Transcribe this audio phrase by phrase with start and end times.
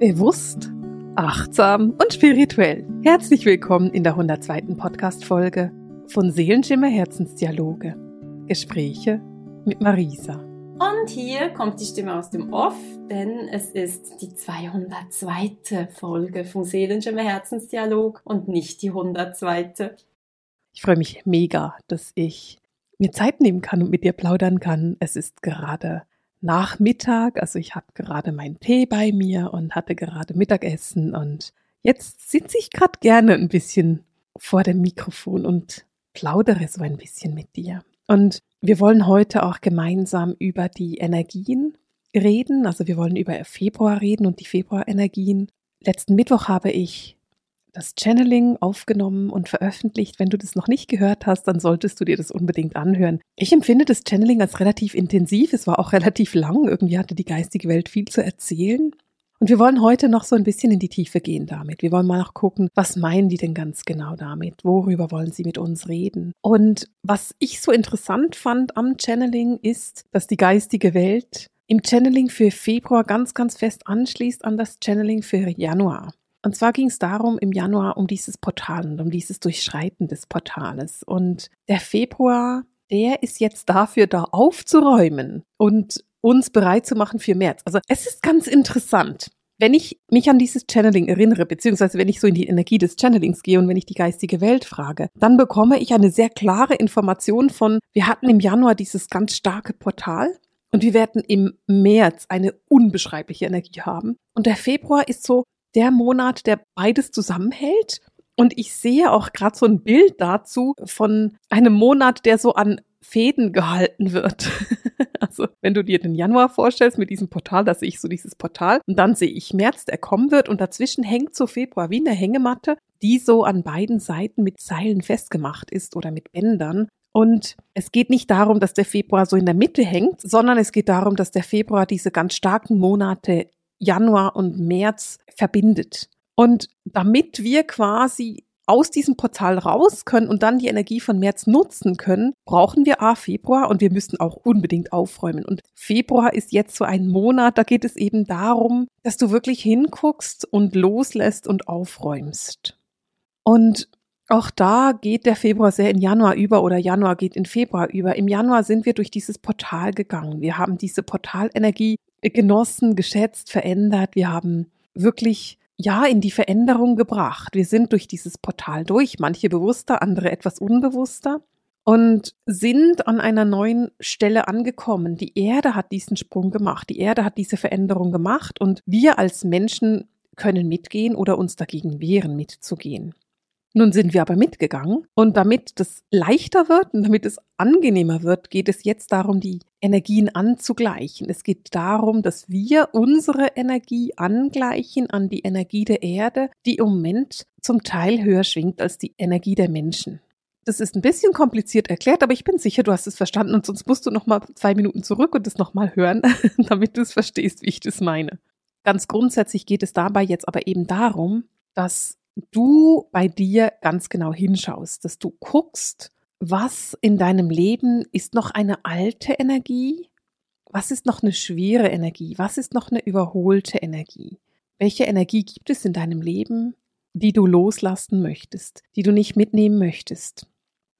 [0.00, 0.70] Bewusst,
[1.16, 2.86] achtsam und spirituell.
[3.02, 4.76] Herzlich willkommen in der 102.
[4.76, 5.72] Podcast-Folge
[6.06, 7.96] von Seelenschimmer Herzensdialoge.
[8.46, 9.20] Gespräche
[9.64, 10.36] mit Marisa.
[10.36, 12.78] Und hier kommt die Stimme aus dem Off,
[13.10, 15.88] denn es ist die 202.
[15.90, 19.96] Folge vom Seelenschimmer Herzensdialog und nicht die 102.
[20.74, 22.60] Ich freue mich mega, dass ich
[22.98, 24.96] mir Zeit nehmen kann und mit dir plaudern kann.
[25.00, 26.04] Es ist gerade
[26.40, 31.52] Nachmittag, also ich habe gerade meinen Tee bei mir und hatte gerade Mittagessen und
[31.82, 34.04] jetzt sitze ich gerade gerne ein bisschen
[34.36, 37.82] vor dem Mikrofon und plaudere so ein bisschen mit dir.
[38.06, 41.76] Und wir wollen heute auch gemeinsam über die Energien
[42.14, 45.50] reden, also wir wollen über Februar reden und die Februarenergien.
[45.80, 47.17] Letzten Mittwoch habe ich
[47.72, 50.18] das Channeling aufgenommen und veröffentlicht.
[50.18, 53.20] Wenn du das noch nicht gehört hast, dann solltest du dir das unbedingt anhören.
[53.36, 55.52] Ich empfinde das Channeling als relativ intensiv.
[55.52, 56.68] Es war auch relativ lang.
[56.68, 58.92] Irgendwie hatte die geistige Welt viel zu erzählen.
[59.40, 61.82] Und wir wollen heute noch so ein bisschen in die Tiefe gehen damit.
[61.82, 64.64] Wir wollen mal noch gucken, was meinen die denn ganz genau damit?
[64.64, 66.32] Worüber wollen sie mit uns reden?
[66.42, 72.30] Und was ich so interessant fand am Channeling ist, dass die geistige Welt im Channeling
[72.30, 76.12] für Februar ganz, ganz fest anschließt an das Channeling für Januar.
[76.44, 80.26] Und zwar ging es darum im Januar um dieses Portal und um dieses Durchschreiten des
[80.26, 81.02] Portales.
[81.02, 87.34] Und der Februar, der ist jetzt dafür da aufzuräumen und uns bereit zu machen für
[87.34, 87.62] März.
[87.64, 89.30] Also es ist ganz interessant.
[89.60, 92.94] Wenn ich mich an dieses Channeling erinnere, beziehungsweise wenn ich so in die Energie des
[92.94, 96.74] Channelings gehe und wenn ich die geistige Welt frage, dann bekomme ich eine sehr klare
[96.74, 100.32] Information von, wir hatten im Januar dieses ganz starke Portal
[100.70, 104.16] und wir werden im März eine unbeschreibliche Energie haben.
[104.34, 105.42] Und der Februar ist so
[105.78, 108.00] der Monat, der beides zusammenhält.
[108.36, 112.80] Und ich sehe auch gerade so ein Bild dazu von einem Monat, der so an
[113.00, 114.50] Fäden gehalten wird.
[115.20, 118.34] also wenn du dir den Januar vorstellst mit diesem Portal, da sehe ich so dieses
[118.34, 122.00] Portal und dann sehe ich März, der kommen wird und dazwischen hängt so Februar wie
[122.00, 126.88] eine Hängematte, die so an beiden Seiten mit Seilen festgemacht ist oder mit Bändern.
[127.12, 130.72] Und es geht nicht darum, dass der Februar so in der Mitte hängt, sondern es
[130.72, 136.08] geht darum, dass der Februar diese ganz starken Monate Januar und März verbindet.
[136.34, 141.46] Und damit wir quasi aus diesem Portal raus können und dann die Energie von März
[141.46, 145.44] nutzen können, brauchen wir A Februar und wir müssen auch unbedingt aufräumen.
[145.44, 149.62] Und Februar ist jetzt so ein Monat, da geht es eben darum, dass du wirklich
[149.62, 152.78] hinguckst und loslässt und aufräumst.
[153.42, 153.88] Und
[154.28, 158.16] auch da geht der Februar sehr in Januar über oder Januar geht in Februar über.
[158.16, 160.42] Im Januar sind wir durch dieses Portal gegangen.
[160.42, 164.14] Wir haben diese Portalenergie genossen, geschätzt, verändert.
[164.14, 167.54] Wir haben wirklich ja in die Veränderung gebracht.
[167.54, 171.40] Wir sind durch dieses Portal durch, manche bewusster, andere etwas unbewusster
[171.84, 175.16] und sind an einer neuen Stelle angekommen.
[175.16, 176.90] Die Erde hat diesen Sprung gemacht.
[176.90, 182.00] Die Erde hat diese Veränderung gemacht und wir als Menschen können mitgehen oder uns dagegen
[182.00, 183.14] wehren, mitzugehen.
[183.74, 188.50] Nun sind wir aber mitgegangen und damit das leichter wird und damit es angenehmer wird,
[188.50, 191.28] geht es jetzt darum, die Energien anzugleichen.
[191.28, 196.86] Es geht darum, dass wir unsere Energie angleichen an die Energie der Erde, die im
[196.86, 200.20] Moment zum Teil höher schwingt als die Energie der Menschen.
[200.64, 203.64] Das ist ein bisschen kompliziert erklärt, aber ich bin sicher, du hast es verstanden und
[203.64, 206.22] sonst musst du noch mal zwei Minuten zurück und das noch mal hören,
[206.68, 208.38] damit du es verstehst, wie ich das meine.
[208.84, 212.17] Ganz grundsätzlich geht es dabei jetzt aber eben darum, dass
[212.50, 216.10] du bei dir ganz genau hinschaust, dass du guckst,
[216.40, 220.08] was in deinem Leben ist noch eine alte Energie,
[220.70, 224.38] was ist noch eine schwere Energie, was ist noch eine überholte Energie,
[224.78, 226.74] welche Energie gibt es in deinem Leben,
[227.14, 230.46] die du loslassen möchtest, die du nicht mitnehmen möchtest.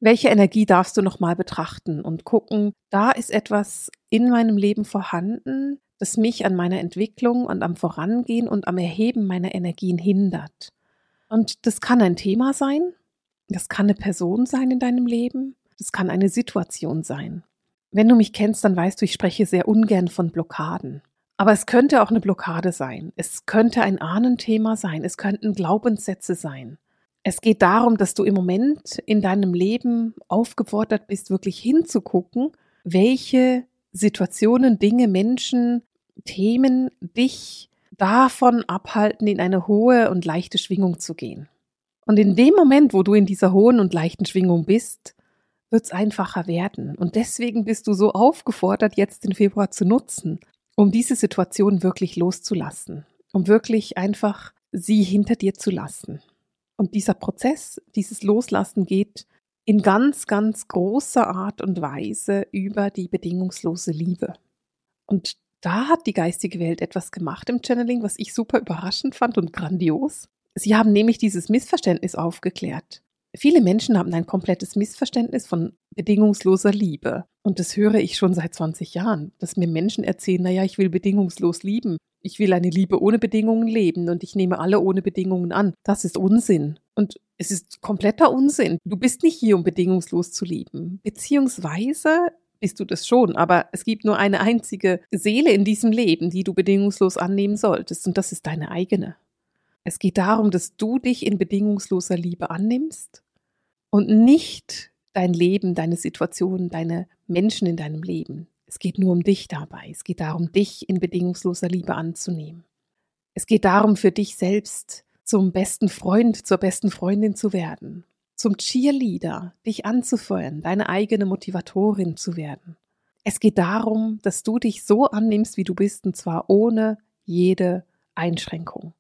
[0.01, 5.81] Welche Energie darfst du nochmal betrachten und gucken, da ist etwas in meinem Leben vorhanden,
[5.99, 10.73] das mich an meiner Entwicklung und am Vorangehen und am Erheben meiner Energien hindert.
[11.29, 12.93] Und das kann ein Thema sein,
[13.49, 17.45] das kann eine Person sein in deinem Leben, das kann eine Situation sein.
[17.91, 21.03] Wenn du mich kennst, dann weißt du, ich spreche sehr ungern von Blockaden.
[21.39, 23.13] Aber es könnte auch eine Blockade sein.
[23.17, 25.05] Es könnte ein Ahnenthema sein.
[25.05, 26.79] Es könnten Glaubenssätze sein.
[27.23, 32.53] Es geht darum, dass du im Moment in deinem Leben aufgefordert bist, wirklich hinzugucken,
[32.85, 35.83] welche Situationen, Dinge, Menschen,
[36.25, 41.49] Themen dich davon abhalten, in eine hohe und leichte Schwingung zu gehen.
[42.07, 45.15] Und in dem Moment, wo du in dieser hohen und leichten Schwingung bist,
[45.71, 46.97] wird es einfacher werden.
[46.97, 50.41] Und deswegen bist du so aufgefordert, jetzt den Februar zu nutzen,
[50.77, 56.23] um diese Situation wirklich loszulassen, um wirklich einfach sie hinter dir zu lassen.
[56.77, 59.27] Und dieser Prozess, dieses Loslassen geht
[59.65, 64.35] in ganz, ganz großer Art und Weise über die bedingungslose Liebe.
[65.05, 69.39] Und Da hat die geistige Welt etwas gemacht im Channeling, was ich super überraschend fand
[69.39, 70.29] und grandios.
[70.55, 73.03] Sie haben nämlich dieses Missverständnis aufgeklärt.
[73.37, 77.25] Viele Menschen haben ein komplettes Missverständnis von bedingungsloser Liebe.
[77.43, 80.89] Und das höre ich schon seit 20 Jahren, dass mir Menschen erzählen, naja, ich will
[80.89, 81.99] bedingungslos lieben.
[82.23, 85.75] Ich will eine Liebe ohne Bedingungen leben und ich nehme alle ohne Bedingungen an.
[85.85, 86.79] Das ist Unsinn.
[86.95, 88.79] Und es ist kompletter Unsinn.
[88.85, 91.01] Du bist nicht hier, um bedingungslos zu lieben.
[91.05, 92.29] Beziehungsweise
[92.61, 96.45] bist du das schon, aber es gibt nur eine einzige Seele in diesem Leben, die
[96.45, 99.17] du bedingungslos annehmen solltest, und das ist deine eigene.
[99.85, 103.23] Es geht darum, dass du dich in bedingungsloser Liebe annimmst
[103.91, 108.49] und nicht dein Leben, deine Situation, deine Menschen in deinem Leben.
[108.67, 109.89] Es geht nur um dich dabei.
[109.91, 112.65] Es geht darum, dich in bedingungsloser Liebe anzunehmen.
[113.35, 118.05] Es geht darum, für dich selbst zum besten Freund, zur besten Freundin zu werden
[118.39, 122.77] zum Cheerleader, dich anzufeuern, deine eigene Motivatorin zu werden.
[123.25, 127.85] Es geht darum, dass du dich so annimmst, wie du bist, und zwar ohne jede
[128.15, 128.95] Einschränkung.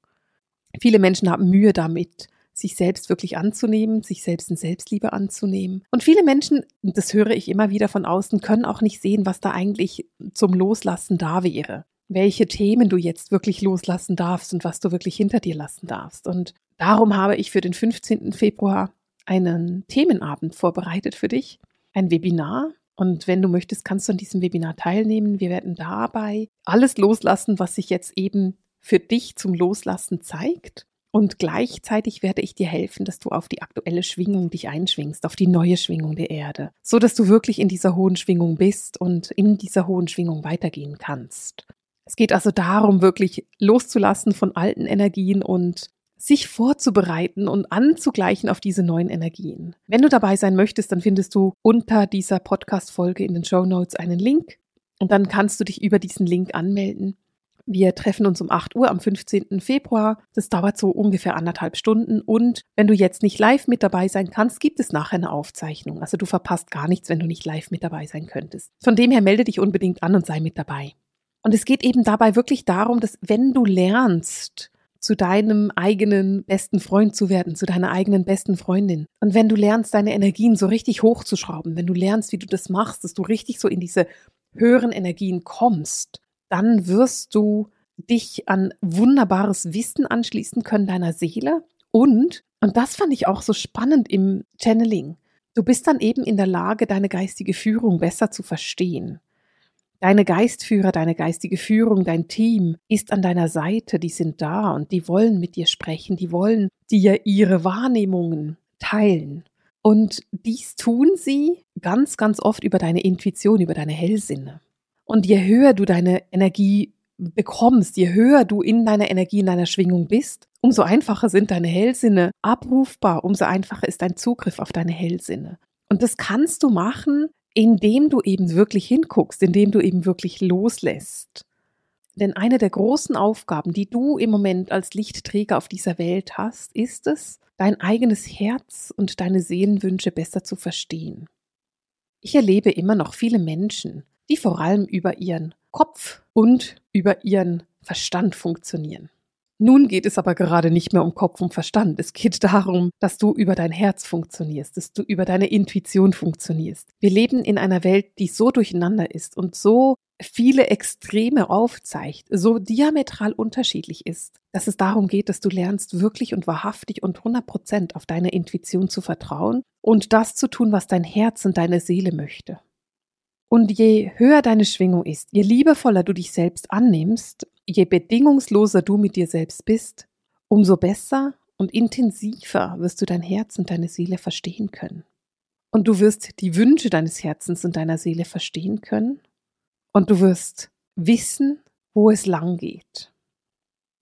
[0.80, 5.84] Viele Menschen haben Mühe damit, sich selbst wirklich anzunehmen, sich selbst in Selbstliebe anzunehmen.
[5.92, 9.38] Und viele Menschen, das höre ich immer wieder von außen, können auch nicht sehen, was
[9.40, 11.84] da eigentlich zum Loslassen da wäre.
[12.08, 16.26] Welche Themen du jetzt wirklich loslassen darfst und was du wirklich hinter dir lassen darfst.
[16.26, 18.32] Und darum habe ich für den 15.
[18.32, 18.92] Februar
[19.28, 21.60] einen Themenabend vorbereitet für dich,
[21.92, 22.72] ein Webinar.
[22.96, 25.38] Und wenn du möchtest, kannst du an diesem Webinar teilnehmen.
[25.38, 30.86] Wir werden dabei alles loslassen, was sich jetzt eben für dich zum Loslassen zeigt.
[31.10, 35.36] Und gleichzeitig werde ich dir helfen, dass du auf die aktuelle Schwingung dich einschwingst, auf
[35.36, 39.30] die neue Schwingung der Erde, so dass du wirklich in dieser hohen Schwingung bist und
[39.30, 41.66] in dieser hohen Schwingung weitergehen kannst.
[42.04, 48.60] Es geht also darum, wirklich loszulassen von alten Energien und sich vorzubereiten und anzugleichen auf
[48.60, 49.74] diese neuen Energien.
[49.86, 53.94] Wenn du dabei sein möchtest, dann findest du unter dieser Podcast-Folge in den Show Notes
[53.94, 54.58] einen Link
[54.98, 57.16] und dann kannst du dich über diesen Link anmelden.
[57.70, 59.60] Wir treffen uns um 8 Uhr am 15.
[59.60, 60.22] Februar.
[60.34, 62.22] Das dauert so ungefähr anderthalb Stunden.
[62.22, 66.00] Und wenn du jetzt nicht live mit dabei sein kannst, gibt es nachher eine Aufzeichnung.
[66.00, 68.72] Also du verpasst gar nichts, wenn du nicht live mit dabei sein könntest.
[68.82, 70.94] Von dem her melde dich unbedingt an und sei mit dabei.
[71.42, 76.80] Und es geht eben dabei wirklich darum, dass wenn du lernst, zu deinem eigenen besten
[76.80, 79.06] Freund zu werden, zu deiner eigenen besten Freundin.
[79.20, 82.68] Und wenn du lernst, deine Energien so richtig hochzuschrauben, wenn du lernst, wie du das
[82.68, 84.06] machst, dass du richtig so in diese
[84.54, 92.44] höheren Energien kommst, dann wirst du dich an wunderbares Wissen anschließen können deiner Seele und,
[92.60, 95.16] und das fand ich auch so spannend im Channeling,
[95.54, 99.20] du bist dann eben in der Lage, deine geistige Führung besser zu verstehen.
[100.00, 104.92] Deine Geistführer, deine geistige Führung, dein Team ist an deiner Seite, die sind da und
[104.92, 109.44] die wollen mit dir sprechen, die wollen dir ihre Wahrnehmungen teilen.
[109.82, 114.60] Und dies tun sie ganz, ganz oft über deine Intuition, über deine Hellsinne.
[115.04, 119.66] Und je höher du deine Energie bekommst, je höher du in deiner Energie, in deiner
[119.66, 124.92] Schwingung bist, umso einfacher sind deine Hellsinne abrufbar, umso einfacher ist dein Zugriff auf deine
[124.92, 125.58] Hellsinne.
[125.88, 131.44] Und das kannst du machen, indem du eben wirklich hinguckst, indem du eben wirklich loslässt.
[132.14, 136.74] Denn eine der großen Aufgaben, die du im Moment als Lichtträger auf dieser Welt hast,
[136.74, 141.26] ist es, dein eigenes Herz und deine Seelenwünsche besser zu verstehen.
[142.20, 147.62] Ich erlebe immer noch viele Menschen, die vor allem über ihren Kopf und über ihren
[147.82, 149.10] Verstand funktionieren.
[149.60, 151.98] Nun geht es aber gerade nicht mehr um Kopf und Verstand.
[151.98, 156.88] Es geht darum, dass du über dein Herz funktionierst, dass du über deine Intuition funktionierst.
[157.00, 162.58] Wir leben in einer Welt, die so durcheinander ist und so viele Extreme aufzeigt, so
[162.58, 167.46] diametral unterschiedlich ist, dass es darum geht, dass du lernst, wirklich und wahrhaftig und 100
[167.46, 171.80] Prozent auf deine Intuition zu vertrauen und das zu tun, was dein Herz und deine
[171.80, 172.60] Seele möchte.
[173.48, 178.96] Und je höher deine Schwingung ist, je liebevoller du dich selbst annimmst je bedingungsloser du
[178.96, 180.08] mit dir selbst bist,
[180.48, 185.04] umso besser und intensiver wirst du dein Herz und deine Seele verstehen können.
[185.70, 189.20] Und du wirst die Wünsche deines Herzens und deiner Seele verstehen können.
[189.92, 191.60] Und du wirst wissen,
[191.92, 193.12] wo es lang geht.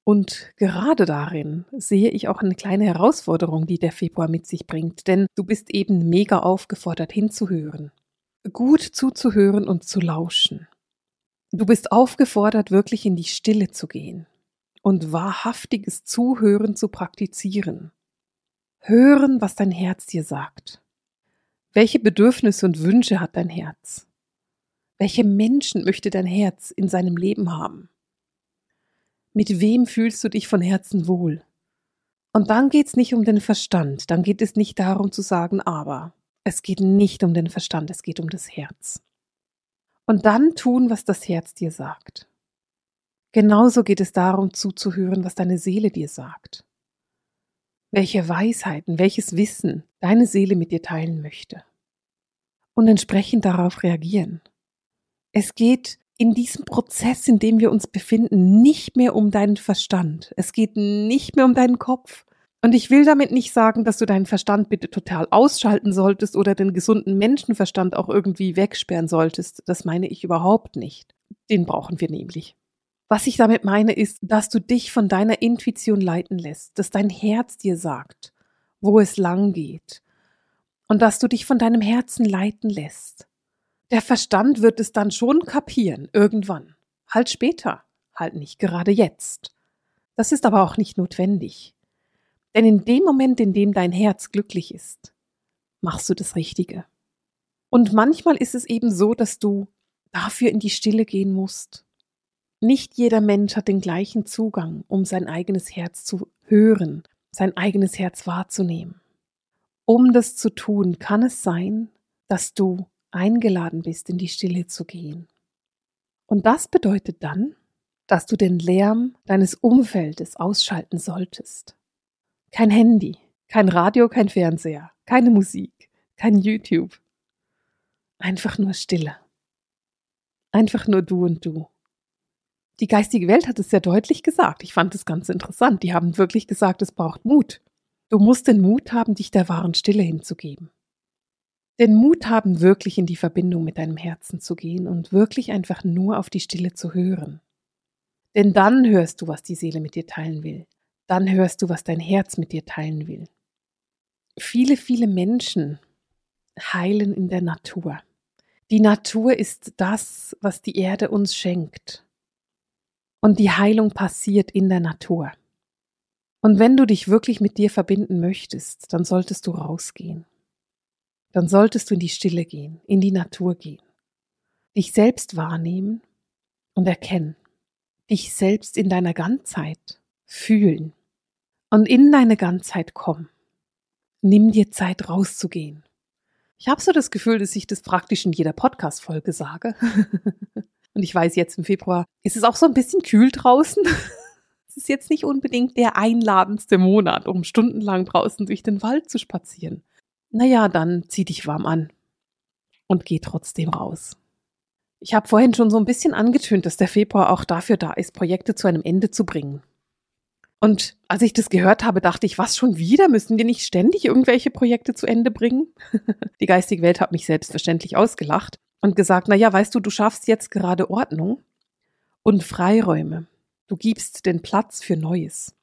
[0.04, 5.08] Und gerade darin sehe ich auch eine kleine Herausforderung, die der Februar mit sich bringt,
[5.08, 7.90] denn du bist eben mega aufgefordert hinzuhören,
[8.52, 10.68] gut zuzuhören und zu lauschen.
[11.56, 14.26] Du bist aufgefordert, wirklich in die Stille zu gehen
[14.82, 17.92] und wahrhaftiges Zuhören zu praktizieren.
[18.80, 20.82] Hören, was dein Herz dir sagt.
[21.72, 24.06] Welche Bedürfnisse und Wünsche hat dein Herz?
[24.98, 27.88] Welche Menschen möchte dein Herz in seinem Leben haben?
[29.32, 31.42] Mit wem fühlst du dich von Herzen wohl?
[32.34, 35.62] Und dann geht es nicht um den Verstand, dann geht es nicht darum zu sagen,
[35.62, 36.12] aber.
[36.44, 39.00] Es geht nicht um den Verstand, es geht um das Herz.
[40.06, 42.28] Und dann tun, was das Herz dir sagt.
[43.32, 46.64] Genauso geht es darum zuzuhören, was deine Seele dir sagt.
[47.90, 51.64] Welche Weisheiten, welches Wissen deine Seele mit dir teilen möchte.
[52.74, 54.40] Und entsprechend darauf reagieren.
[55.32, 60.32] Es geht in diesem Prozess, in dem wir uns befinden, nicht mehr um deinen Verstand.
[60.36, 62.25] Es geht nicht mehr um deinen Kopf.
[62.66, 66.56] Und ich will damit nicht sagen, dass du deinen Verstand bitte total ausschalten solltest oder
[66.56, 69.62] den gesunden Menschenverstand auch irgendwie wegsperren solltest.
[69.66, 71.14] Das meine ich überhaupt nicht.
[71.48, 72.56] Den brauchen wir nämlich.
[73.08, 77.08] Was ich damit meine, ist, dass du dich von deiner Intuition leiten lässt, dass dein
[77.08, 78.32] Herz dir sagt,
[78.80, 80.02] wo es lang geht.
[80.88, 83.28] Und dass du dich von deinem Herzen leiten lässt.
[83.92, 86.74] Der Verstand wird es dann schon kapieren, irgendwann.
[87.08, 89.54] Halt später, halt nicht gerade jetzt.
[90.16, 91.75] Das ist aber auch nicht notwendig.
[92.56, 95.12] Denn in dem Moment, in dem dein Herz glücklich ist,
[95.82, 96.86] machst du das Richtige.
[97.68, 99.68] Und manchmal ist es eben so, dass du
[100.10, 101.84] dafür in die Stille gehen musst.
[102.62, 107.98] Nicht jeder Mensch hat den gleichen Zugang, um sein eigenes Herz zu hören, sein eigenes
[107.98, 109.02] Herz wahrzunehmen.
[109.84, 111.90] Um das zu tun, kann es sein,
[112.26, 115.28] dass du eingeladen bist, in die Stille zu gehen.
[116.24, 117.54] Und das bedeutet dann,
[118.06, 121.76] dass du den Lärm deines Umfeldes ausschalten solltest.
[122.52, 123.16] Kein Handy,
[123.48, 127.00] kein Radio, kein Fernseher, keine Musik, kein YouTube.
[128.18, 129.16] Einfach nur Stille.
[130.52, 131.68] Einfach nur du und du.
[132.80, 134.62] Die geistige Welt hat es sehr deutlich gesagt.
[134.62, 135.82] Ich fand es ganz interessant.
[135.82, 137.62] Die haben wirklich gesagt, es braucht Mut.
[138.08, 140.70] Du musst den Mut haben, dich der wahren Stille hinzugeben
[141.78, 145.84] den Mut haben, wirklich in die Verbindung mit deinem Herzen zu gehen und wirklich einfach
[145.84, 147.40] nur auf die Stille zu hören.
[148.34, 150.66] Denn dann hörst du, was die Seele mit dir teilen will.
[151.06, 153.28] Dann hörst du, was dein Herz mit dir teilen will.
[154.38, 155.78] Viele, viele Menschen
[156.58, 158.00] heilen in der Natur.
[158.70, 162.04] Die Natur ist das, was die Erde uns schenkt.
[163.20, 165.32] Und die Heilung passiert in der Natur.
[166.40, 170.26] Und wenn du dich wirklich mit dir verbinden möchtest, dann solltest du rausgehen
[171.36, 173.82] dann solltest du in die Stille gehen, in die Natur gehen,
[174.74, 176.00] dich selbst wahrnehmen
[176.72, 177.36] und erkennen,
[178.08, 180.94] dich selbst in deiner Ganzheit fühlen
[181.70, 183.28] und in deine Ganzheit kommen.
[184.22, 185.84] Nimm dir Zeit rauszugehen.
[186.58, 189.74] Ich habe so das Gefühl, dass ich das praktisch in jeder Podcast-Folge sage.
[190.94, 193.82] und ich weiß, jetzt im Februar ist es auch so ein bisschen kühl draußen.
[194.68, 199.18] es ist jetzt nicht unbedingt der einladendste Monat, um stundenlang draußen durch den Wald zu
[199.18, 199.82] spazieren.
[200.30, 201.92] Naja, dann zieh dich warm an
[202.86, 204.16] und geh trotzdem raus.
[205.00, 208.12] Ich habe vorhin schon so ein bisschen angetönt, dass der Februar auch dafür da ist,
[208.12, 209.62] Projekte zu einem Ende zu bringen.
[210.60, 213.08] Und als ich das gehört habe, dachte ich, was schon wieder?
[213.08, 215.68] Müssen wir nicht ständig irgendwelche Projekte zu Ende bringen?
[216.40, 220.28] Die geistige Welt hat mich selbstverständlich ausgelacht und gesagt, na ja, weißt du, du schaffst
[220.28, 221.42] jetzt gerade Ordnung
[222.22, 223.26] und Freiräume.
[223.68, 225.54] Du gibst den Platz für Neues.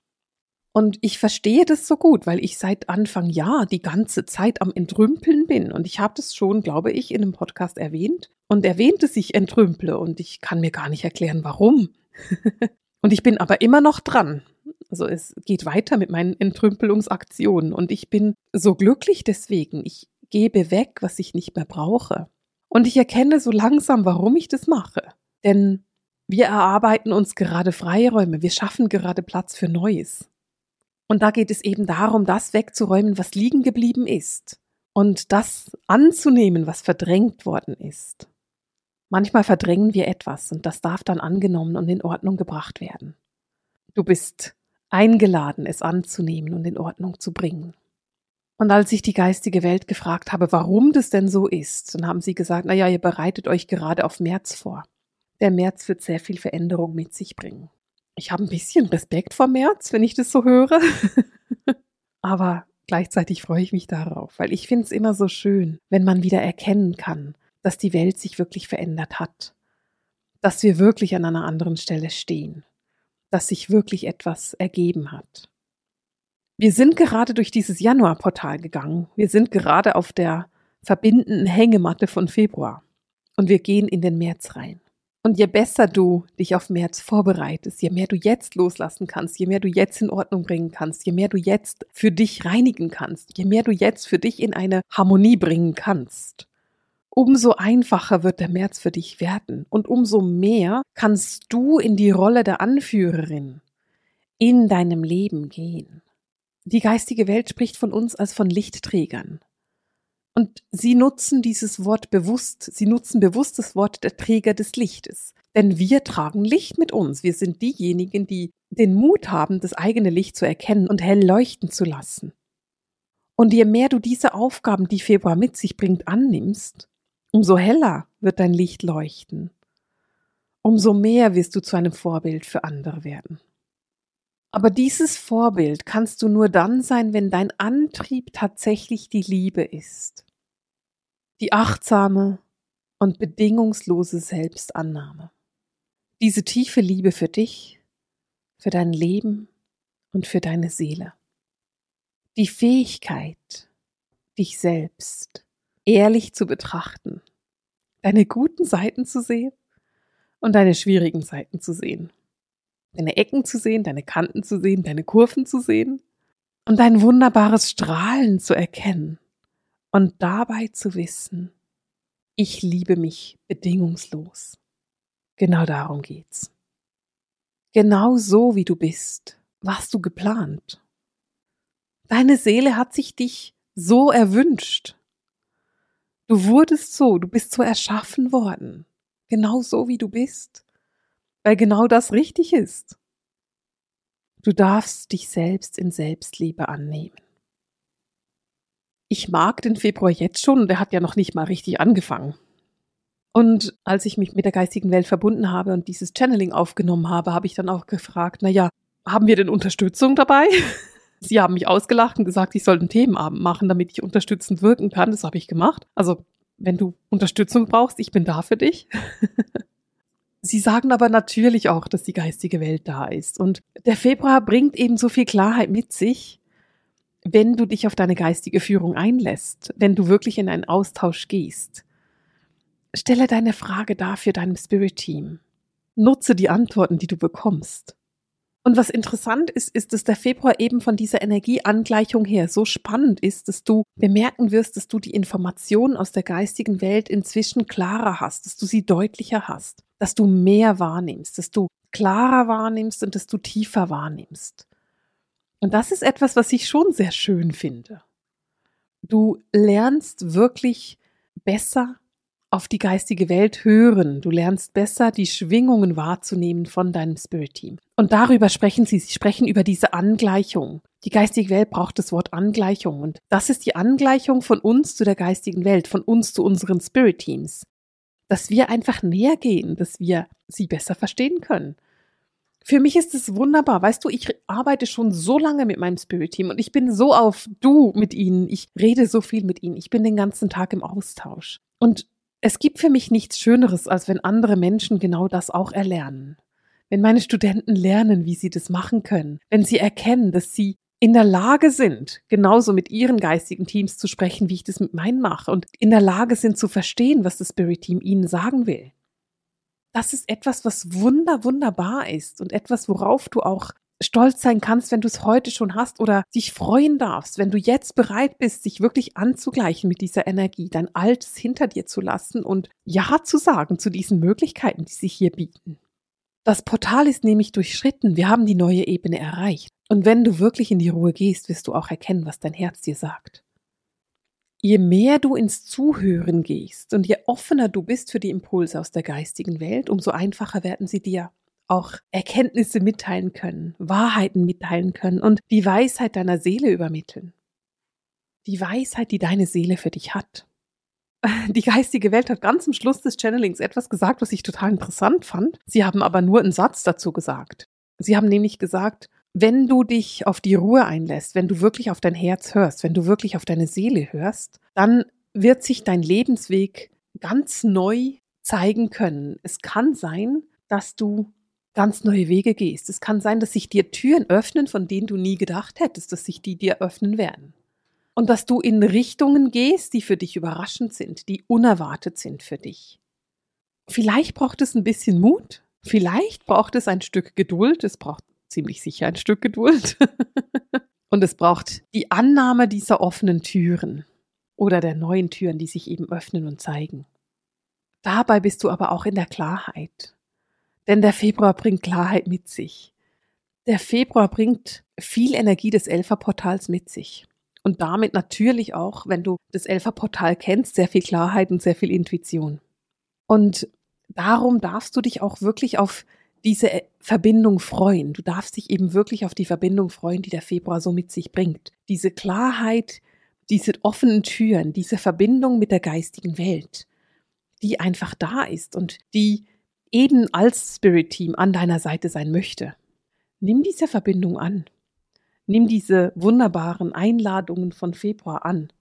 [0.73, 4.71] Und ich verstehe das so gut, weil ich seit Anfang Jahr die ganze Zeit am
[4.73, 5.71] Entrümpeln bin.
[5.71, 9.35] Und ich habe das schon, glaube ich, in einem Podcast erwähnt und erwähnt, dass ich
[9.35, 9.97] entrümple.
[9.97, 11.89] Und ich kann mir gar nicht erklären, warum.
[13.01, 14.41] und ich bin aber immer noch dran.
[14.93, 17.73] Also es geht weiter mit meinen Entrümpelungsaktionen.
[17.73, 19.81] Und ich bin so glücklich deswegen.
[19.85, 22.27] Ich gebe weg, was ich nicht mehr brauche.
[22.69, 25.01] Und ich erkenne so langsam, warum ich das mache.
[25.43, 25.83] Denn
[26.27, 30.29] wir erarbeiten uns gerade Freiräume, wir schaffen gerade Platz für Neues.
[31.07, 34.59] Und da geht es eben darum, das wegzuräumen, was liegen geblieben ist
[34.93, 38.29] und das anzunehmen, was verdrängt worden ist.
[39.09, 43.15] Manchmal verdrängen wir etwas und das darf dann angenommen und in Ordnung gebracht werden.
[43.95, 44.55] Du bist
[44.93, 47.73] eingeladen, es anzunehmen und in Ordnung zu bringen.
[48.57, 52.21] Und als ich die geistige Welt gefragt habe, warum das denn so ist, dann haben
[52.21, 54.83] sie gesagt, na ja, ihr bereitet euch gerade auf März vor.
[55.41, 57.69] Der März wird sehr viel Veränderung mit sich bringen
[58.15, 60.79] ich habe ein bisschen Respekt vor März, wenn ich das so höre.
[62.21, 66.23] Aber gleichzeitig freue ich mich darauf, weil ich finde es immer so schön, wenn man
[66.23, 69.53] wieder erkennen kann, dass die Welt sich wirklich verändert hat,
[70.41, 72.63] dass wir wirklich an einer anderen Stelle stehen,
[73.33, 75.49] dass sich wirklich etwas ergeben hat.
[76.57, 79.07] Wir sind gerade durch dieses Januarportal gegangen.
[79.15, 80.47] Wir sind gerade auf der
[80.83, 82.83] verbindenden Hängematte von Februar
[83.35, 84.79] und wir gehen in den März rein.
[85.23, 89.47] Und je besser du dich auf März vorbereitest, je mehr du jetzt loslassen kannst, je
[89.47, 93.35] mehr du jetzt in Ordnung bringen kannst, je mehr du jetzt für dich reinigen kannst,
[93.37, 96.47] je mehr du jetzt für dich in eine Harmonie bringen kannst,
[97.15, 102.11] umso einfacher wird der März für dich werden und umso mehr kannst du in die
[102.11, 103.61] Rolle der Anführerin
[104.39, 106.01] in deinem Leben gehen.
[106.65, 109.39] Die geistige Welt spricht von uns als von Lichtträgern.
[110.35, 115.33] Und sie nutzen dieses Wort bewusst, sie nutzen bewusst das Wort der Träger des Lichtes.
[115.55, 117.21] Denn wir tragen Licht mit uns.
[117.21, 121.69] Wir sind diejenigen, die den Mut haben, das eigene Licht zu erkennen und hell leuchten
[121.69, 122.33] zu lassen.
[123.35, 126.87] Und je mehr du diese Aufgaben, die Februar mit sich bringt, annimmst,
[127.33, 129.49] umso heller wird dein Licht leuchten.
[130.61, 133.41] Umso mehr wirst du zu einem Vorbild für andere werden.
[134.51, 140.25] Aber dieses Vorbild kannst du nur dann sein, wenn dein Antrieb tatsächlich die Liebe ist.
[141.41, 142.37] Die achtsame
[142.99, 145.31] und bedingungslose Selbstannahme.
[146.21, 147.81] Diese tiefe Liebe für dich,
[148.59, 149.47] für dein Leben
[150.13, 151.13] und für deine Seele.
[152.37, 153.69] Die Fähigkeit,
[154.37, 155.43] dich selbst
[155.85, 157.21] ehrlich zu betrachten,
[158.01, 159.51] deine guten Seiten zu sehen
[160.39, 162.11] und deine schwierigen Seiten zu sehen
[162.93, 166.01] deine Ecken zu sehen, deine Kanten zu sehen, deine Kurven zu sehen
[166.65, 169.19] und dein wunderbares Strahlen zu erkennen
[169.91, 171.51] und dabei zu wissen,
[172.35, 174.57] ich liebe mich bedingungslos.
[175.35, 176.51] Genau darum geht's.
[177.73, 180.81] Genau so, wie du bist, warst du geplant.
[182.07, 184.95] Deine Seele hat sich dich so erwünscht.
[186.27, 188.85] Du wurdest so, du bist so erschaffen worden.
[189.29, 190.63] Genau so, wie du bist
[191.43, 192.97] weil genau das richtig ist.
[194.41, 197.15] Du darfst dich selbst in Selbstliebe annehmen.
[199.09, 202.35] Ich mag den Februar jetzt schon und er hat ja noch nicht mal richtig angefangen.
[203.31, 207.33] Und als ich mich mit der geistigen Welt verbunden habe und dieses Channeling aufgenommen habe,
[207.33, 208.69] habe ich dann auch gefragt, na ja,
[209.07, 210.47] haben wir denn Unterstützung dabei?
[211.25, 214.89] Sie haben mich ausgelacht und gesagt, ich soll einen Themenabend machen, damit ich unterstützend wirken
[214.89, 215.11] kann.
[215.11, 215.87] Das habe ich gemacht.
[215.95, 216.25] Also,
[216.57, 218.87] wenn du Unterstützung brauchst, ich bin da für dich.
[220.41, 223.39] Sie sagen aber natürlich auch, dass die geistige Welt da ist.
[223.39, 226.41] Und der Februar bringt eben so viel Klarheit mit sich,
[227.23, 231.85] wenn du dich auf deine geistige Führung einlässt, wenn du wirklich in einen Austausch gehst.
[232.93, 235.39] Stelle deine Frage dafür deinem Spirit-Team.
[235.95, 237.95] Nutze die Antworten, die du bekommst.
[238.65, 243.19] Und was interessant ist, ist, dass der Februar eben von dieser Energieangleichung her so spannend
[243.19, 248.21] ist, dass du bemerken wirst, dass du die Informationen aus der geistigen Welt inzwischen klarer
[248.21, 253.15] hast, dass du sie deutlicher hast, dass du mehr wahrnimmst, dass du klarer wahrnimmst und
[253.15, 254.65] dass du tiefer wahrnimmst.
[255.59, 258.01] Und das ist etwas, was ich schon sehr schön finde.
[259.01, 260.97] Du lernst wirklich
[261.43, 261.97] besser
[262.49, 264.21] auf die geistige Welt hören.
[264.21, 267.77] Du lernst besser die Schwingungen wahrzunehmen von deinem Spirit Team.
[267.95, 268.99] Und darüber sprechen sie.
[268.99, 270.81] Sie sprechen über diese Angleichung.
[271.03, 273.01] Die geistige Welt braucht das Wort Angleichung.
[273.01, 276.81] Und das ist die Angleichung von uns zu der geistigen Welt, von uns zu unseren
[276.81, 277.63] Spirit Teams.
[278.29, 281.75] Dass wir einfach näher gehen, dass wir sie besser verstehen können.
[282.65, 283.81] Für mich ist es wunderbar.
[283.81, 287.13] Weißt du, ich arbeite schon so lange mit meinem Spirit Team und ich bin so
[287.13, 288.47] auf du mit ihnen.
[288.49, 289.75] Ich rede so viel mit ihnen.
[289.75, 291.59] Ich bin den ganzen Tag im Austausch.
[291.79, 292.07] Und
[292.39, 296.37] es gibt für mich nichts Schöneres, als wenn andere Menschen genau das auch erlernen.
[296.93, 301.13] Wenn meine Studenten lernen, wie sie das machen können, wenn sie erkennen, dass sie in
[301.13, 305.19] der Lage sind, genauso mit ihren geistigen Teams zu sprechen, wie ich das mit meinen
[305.19, 308.91] mache und in der Lage sind zu verstehen, was das Spirit Team ihnen sagen will.
[309.91, 314.91] Das ist etwas, was wunder, wunderbar ist und etwas, worauf du auch stolz sein kannst,
[314.91, 318.61] wenn du es heute schon hast oder dich freuen darfst, wenn du jetzt bereit bist,
[318.61, 323.39] sich wirklich anzugleichen mit dieser Energie, dein Altes hinter dir zu lassen und Ja zu
[323.39, 325.79] sagen zu diesen Möglichkeiten, die sich hier bieten.
[326.43, 329.69] Das Portal ist nämlich durchschritten, wir haben die neue Ebene erreicht.
[329.89, 332.81] Und wenn du wirklich in die Ruhe gehst, wirst du auch erkennen, was dein Herz
[332.81, 333.43] dir sagt.
[334.61, 338.91] Je mehr du ins Zuhören gehst und je offener du bist für die Impulse aus
[338.91, 341.31] der geistigen Welt, umso einfacher werden sie dir
[341.67, 347.33] auch Erkenntnisse mitteilen können, Wahrheiten mitteilen können und die Weisheit deiner Seele übermitteln.
[348.47, 350.45] Die Weisheit, die deine Seele für dich hat.
[351.47, 355.25] Die geistige Welt hat ganz am Schluss des Channelings etwas gesagt, was ich total interessant
[355.25, 355.59] fand.
[355.65, 357.67] Sie haben aber nur einen Satz dazu gesagt.
[357.97, 362.01] Sie haben nämlich gesagt, wenn du dich auf die Ruhe einlässt, wenn du wirklich auf
[362.01, 366.91] dein Herz hörst, wenn du wirklich auf deine Seele hörst, dann wird sich dein Lebensweg
[367.19, 369.37] ganz neu zeigen können.
[369.41, 371.31] Es kann sein, dass du
[371.73, 372.89] ganz neue Wege gehst.
[372.89, 376.25] Es kann sein, dass sich dir Türen öffnen, von denen du nie gedacht hättest, dass
[376.25, 377.53] sich die dir öffnen werden.
[378.15, 382.57] Und dass du in Richtungen gehst, die für dich überraschend sind, die unerwartet sind für
[382.57, 382.99] dich.
[383.89, 388.81] Vielleicht braucht es ein bisschen Mut, vielleicht braucht es ein Stück Geduld, es braucht ziemlich
[388.81, 389.97] sicher ein Stück Geduld.
[391.09, 394.05] Und es braucht die Annahme dieser offenen Türen
[394.55, 397.05] oder der neuen Türen, die sich eben öffnen und zeigen.
[398.01, 400.15] Dabei bist du aber auch in der Klarheit.
[400.87, 402.93] Denn der Februar bringt Klarheit mit sich.
[403.67, 407.27] Der Februar bringt viel Energie des Elferportals mit sich.
[407.63, 411.91] Und damit natürlich auch, wenn du das Elferportal kennst, sehr viel Klarheit und sehr viel
[411.91, 412.59] Intuition.
[413.25, 413.69] Und
[414.09, 416.05] darum darfst du dich auch wirklich auf
[416.43, 418.13] diese äh, Verbindung freuen.
[418.13, 421.31] Du darfst dich eben wirklich auf die Verbindung freuen, die der Februar so mit sich
[421.31, 421.71] bringt.
[421.87, 423.01] Diese Klarheit,
[423.49, 426.87] diese offenen Türen, diese Verbindung mit der geistigen Welt,
[427.61, 429.45] die einfach da ist und die
[429.91, 432.75] eben als Spirit Team an deiner Seite sein möchte.
[433.39, 434.65] Nimm diese Verbindung an.
[435.45, 438.71] Nimm diese wunderbaren Einladungen von Februar an.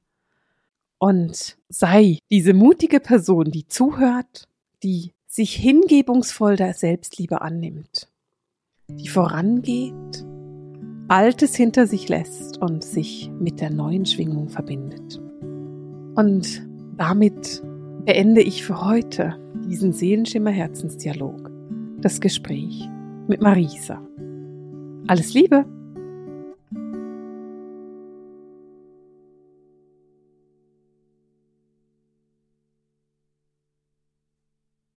[0.99, 4.47] Und sei diese mutige Person, die zuhört,
[4.83, 8.09] die sich hingebungsvoll der Selbstliebe annimmt,
[8.89, 10.25] die vorangeht,
[11.09, 15.21] Altes hinter sich lässt und sich mit der neuen Schwingung verbindet.
[16.15, 16.63] Und
[16.97, 17.63] damit
[18.05, 21.51] beende ich für heute diesen Seelenschimmer Herzensdialog,
[22.01, 22.89] das Gespräch
[23.29, 24.01] mit Marisa.
[25.07, 25.65] Alles Liebe!